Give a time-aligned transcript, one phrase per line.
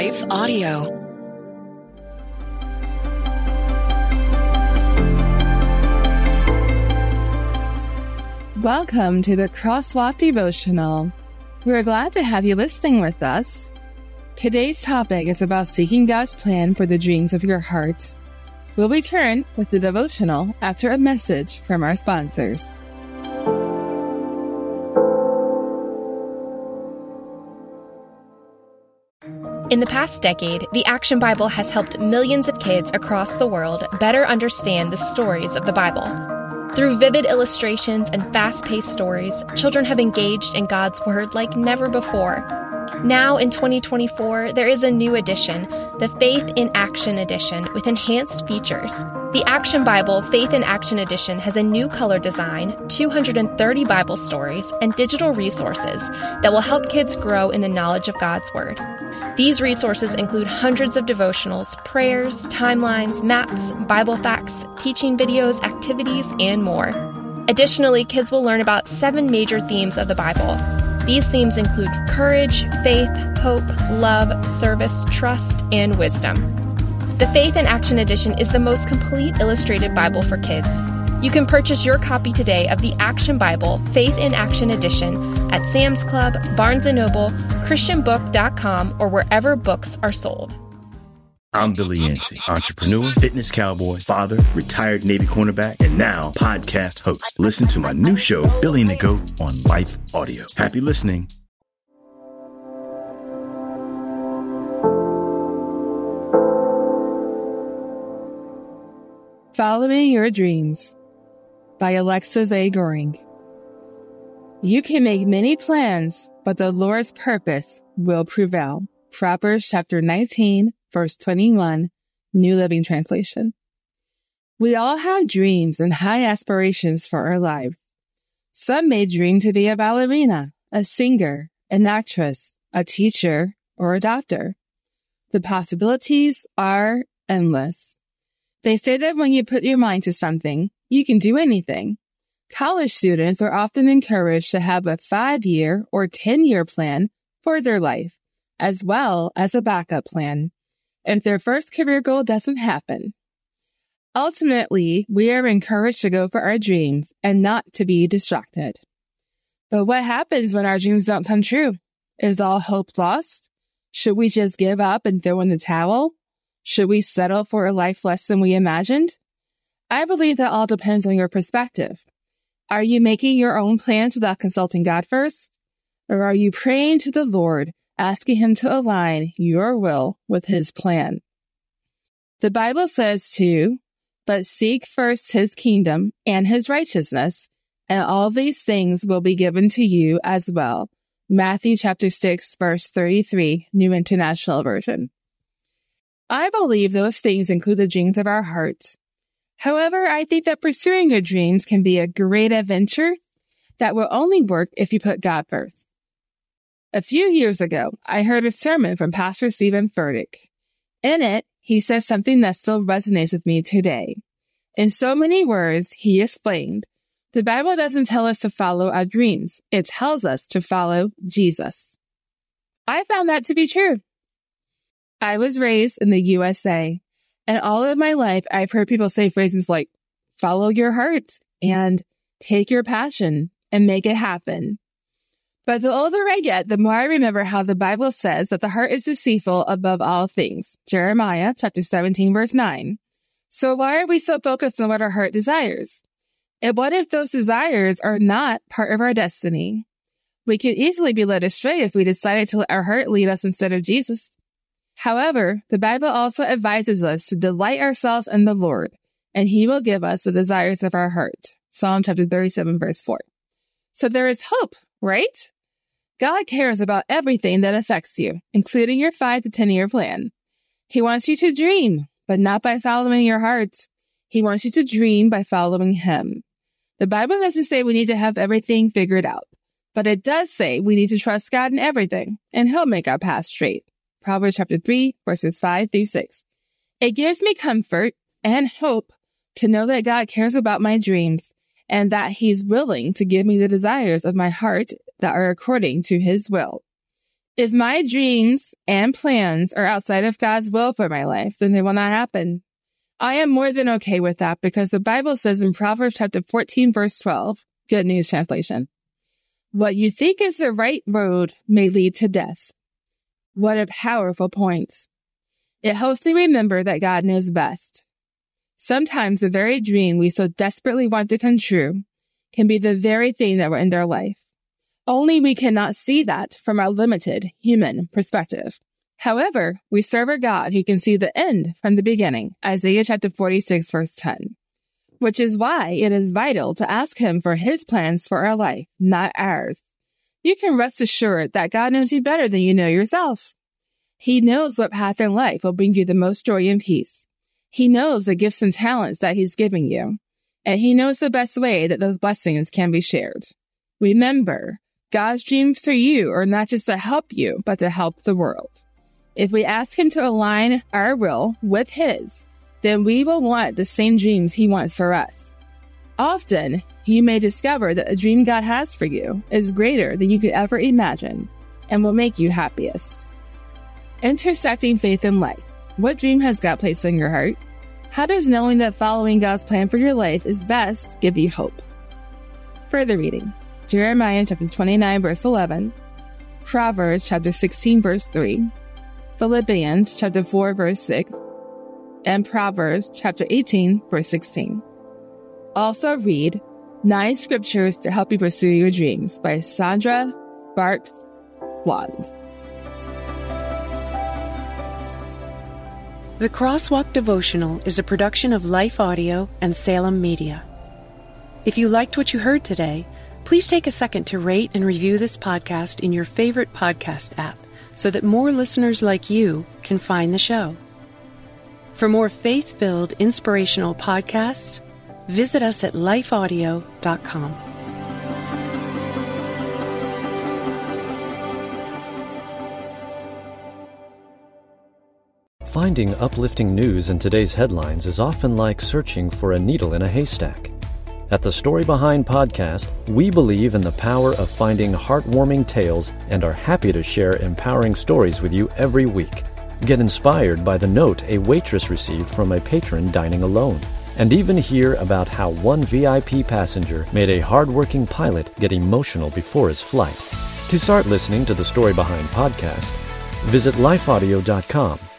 [0.00, 0.84] Life Audio.
[8.62, 11.12] Welcome to the Crosswalk Devotional.
[11.66, 13.70] We're glad to have you listening with us.
[14.36, 18.14] Today's topic is about seeking God's plan for the dreams of your heart.
[18.76, 22.78] We'll return with the devotional after a message from our sponsors.
[29.70, 33.84] In the past decade, the Action Bible has helped millions of kids across the world
[34.00, 36.02] better understand the stories of the Bible.
[36.74, 41.88] Through vivid illustrations and fast paced stories, children have engaged in God's Word like never
[41.88, 42.44] before.
[43.04, 48.48] Now in 2024, there is a new edition, the Faith in Action Edition, with enhanced
[48.48, 49.04] features.
[49.32, 54.72] The Action Bible Faith in Action Edition has a new color design, 230 Bible stories,
[54.82, 56.02] and digital resources
[56.42, 58.80] that will help kids grow in the knowledge of God's Word.
[59.36, 66.64] These resources include hundreds of devotionals, prayers, timelines, maps, Bible facts, teaching videos, activities, and
[66.64, 66.90] more.
[67.48, 70.56] Additionally, kids will learn about seven major themes of the Bible
[71.10, 76.59] these themes include courage, faith, hope, love, service, trust, and wisdom.
[77.20, 80.66] The Faith in Action Edition is the most complete illustrated Bible for kids.
[81.22, 85.70] You can purchase your copy today of the Action Bible Faith in Action Edition at
[85.70, 87.28] Sam's Club, Barnes & Noble,
[87.68, 90.56] christianbook.com, or wherever books are sold.
[91.52, 97.38] I'm Billy Yancey, entrepreneur, fitness cowboy, father, retired Navy cornerback, and now podcast host.
[97.38, 100.44] Listen to my new show, Billy and the Goat, on Life Audio.
[100.56, 101.28] Happy listening.
[109.60, 110.96] Following Your Dreams
[111.78, 112.70] by Alexis A.
[112.70, 113.22] Goring.
[114.62, 118.86] You can make many plans, but the Lord's purpose will prevail.
[119.12, 121.90] Proverbs chapter 19, verse 21,
[122.32, 123.52] New Living Translation.
[124.58, 127.76] We all have dreams and high aspirations for our lives.
[128.52, 134.00] Some may dream to be a ballerina, a singer, an actress, a teacher, or a
[134.00, 134.56] doctor.
[135.32, 137.98] The possibilities are endless.
[138.62, 141.96] They say that when you put your mind to something, you can do anything.
[142.52, 147.08] College students are often encouraged to have a five year or 10 year plan
[147.42, 148.16] for their life,
[148.58, 150.50] as well as a backup plan
[151.04, 153.14] if their first career goal doesn't happen.
[154.14, 158.76] Ultimately, we are encouraged to go for our dreams and not to be distracted.
[159.70, 161.74] But what happens when our dreams don't come true?
[162.18, 163.50] Is all hope lost?
[163.92, 166.12] Should we just give up and throw in the towel?
[166.62, 169.10] Should we settle for a life less than we imagined?
[169.90, 172.04] I believe that all depends on your perspective.
[172.70, 175.50] Are you making your own plans without consulting God first?
[176.08, 180.72] Or are you praying to the Lord asking Him to align your will with His
[180.72, 181.20] plan.
[182.40, 183.76] The Bible says to,
[184.26, 187.48] but seek first His kingdom and His righteousness,
[187.88, 190.88] and all these things will be given to you as well.
[191.28, 195.10] Matthew chapter 6, verse 33, New International Version.
[196.30, 198.96] I believe those things include the dreams of our hearts.
[199.56, 203.16] However, I think that pursuing your dreams can be a great adventure
[203.80, 205.88] that will only work if you put God first.
[206.92, 210.50] A few years ago, I heard a sermon from Pastor Steven Furtick.
[211.02, 214.16] In it, he says something that still resonates with me today.
[214.76, 216.86] In so many words, he explained,
[217.32, 219.60] the Bible doesn't tell us to follow our dreams.
[219.70, 221.98] It tells us to follow Jesus.
[222.86, 224.00] I found that to be true.
[225.20, 227.00] I was raised in the USA
[227.46, 229.88] and all of my life I've heard people say phrases like
[230.38, 232.02] follow your heart and
[232.40, 234.78] take your passion and make it happen.
[235.66, 238.70] But the older I get, the more I remember how the Bible says that the
[238.70, 240.76] heart is deceitful above all things.
[240.88, 242.98] Jeremiah chapter 17 verse 9.
[243.48, 246.02] So why are we so focused on what our heart desires?
[246.62, 249.86] And what if those desires are not part of our destiny?
[250.46, 253.44] We could easily be led astray if we decided to let our heart lead us
[253.44, 254.36] instead of Jesus.
[255.00, 258.92] However, the Bible also advises us to delight ourselves in the Lord,
[259.34, 261.56] and he will give us the desires of our heart.
[261.70, 263.18] Psalm chapter 37 verse 4.
[263.94, 265.50] So there is hope, right?
[266.18, 270.32] God cares about everything that affects you, including your five to 10 year plan.
[270.86, 273.74] He wants you to dream, but not by following your heart.
[274.28, 276.42] He wants you to dream by following him.
[276.98, 279.48] The Bible doesn't say we need to have everything figured out,
[279.94, 283.18] but it does say we need to trust God in everything and he'll make our
[283.18, 283.84] path straight.
[284.22, 286.44] Proverbs chapter 3 verses 5 through 6.
[287.00, 288.14] It gives me comfort
[288.44, 289.12] and hope
[289.56, 291.52] to know that God cares about my dreams
[291.88, 296.02] and that he's willing to give me the desires of my heart that are according
[296.04, 296.82] to his will.
[297.56, 301.82] If my dreams and plans are outside of God's will for my life, then they
[301.82, 302.62] will not happen.
[303.18, 306.92] I am more than okay with that because the Bible says in Proverbs chapter 14,
[306.92, 308.88] verse 12, Good News Translation,
[309.72, 312.72] what you think is the right road may lead to death.
[313.54, 315.08] What a powerful point.
[315.82, 318.04] It helps me remember that God knows best.
[318.76, 322.02] Sometimes the very dream we so desperately want to come true
[322.52, 324.36] can be the very thing that will end our life.
[325.06, 328.78] Only we cannot see that from our limited human perspective.
[329.18, 333.28] However, we serve a God who can see the end from the beginning, Isaiah chapter
[333.28, 334.56] 46 verse 10,
[335.18, 338.86] which is why it is vital to ask him for his plans for our life,
[338.98, 339.82] not ours.
[340.42, 343.54] You can rest assured that God knows you better than you know yourself.
[344.16, 347.26] He knows what path in life will bring you the most joy and peace.
[347.70, 350.18] He knows the gifts and talents that he's giving you,
[350.64, 353.44] and he knows the best way that those blessings can be shared.
[354.00, 354.80] Remember,
[355.12, 358.70] God's dreams for you are not just to help you, but to help the world.
[359.36, 362.46] If we ask Him to align our will with His,
[362.82, 365.52] then we will want the same dreams He wants for us.
[366.18, 370.38] Often, you may discover that a dream God has for you is greater than you
[370.38, 371.48] could ever imagine
[371.88, 373.26] and will make you happiest.
[374.22, 375.60] Intersecting faith and life.
[375.96, 377.56] What dream has God placed in your heart?
[378.10, 381.82] How does knowing that following God's plan for your life is best give you hope?
[382.88, 383.52] Further reading
[383.88, 385.92] Jeremiah chapter 29, verse 11,
[386.64, 388.68] Proverbs chapter 16, verse 3,
[389.36, 391.32] Philippians chapter 4 verse 6,
[392.24, 394.82] and Proverbs chapter 18 verse 16.
[395.74, 396.60] Also read
[397.02, 400.30] Nine Scriptures to Help You Pursue Your Dreams by Sandra
[400.72, 401.12] Sparks
[401.86, 402.30] Blonde.
[406.40, 410.62] The Crosswalk Devotional is a production of Life Audio and Salem Media.
[411.64, 413.06] If you liked what you heard today,
[413.44, 417.56] please take a second to rate and review this podcast in your favorite podcast app
[417.94, 420.76] so that more listeners like you can find the show.
[421.94, 424.82] For more faith filled, inspirational podcasts,
[425.30, 427.70] visit us at lifeaudio.com.
[435.66, 440.08] Finding uplifting news in today's headlines is often like searching for a needle in a
[440.08, 440.70] haystack.
[441.30, 446.42] At the Story Behind podcast, we believe in the power of finding heartwarming tales and
[446.42, 449.44] are happy to share empowering stories with you every week.
[449.82, 453.80] Get inspired by the note a waitress received from a patron dining alone,
[454.20, 459.70] and even hear about how one VIP passenger made a hardworking pilot get emotional before
[459.70, 460.14] his flight.
[460.68, 462.92] To start listening to the Story Behind podcast,
[463.46, 465.09] visit lifeaudio.com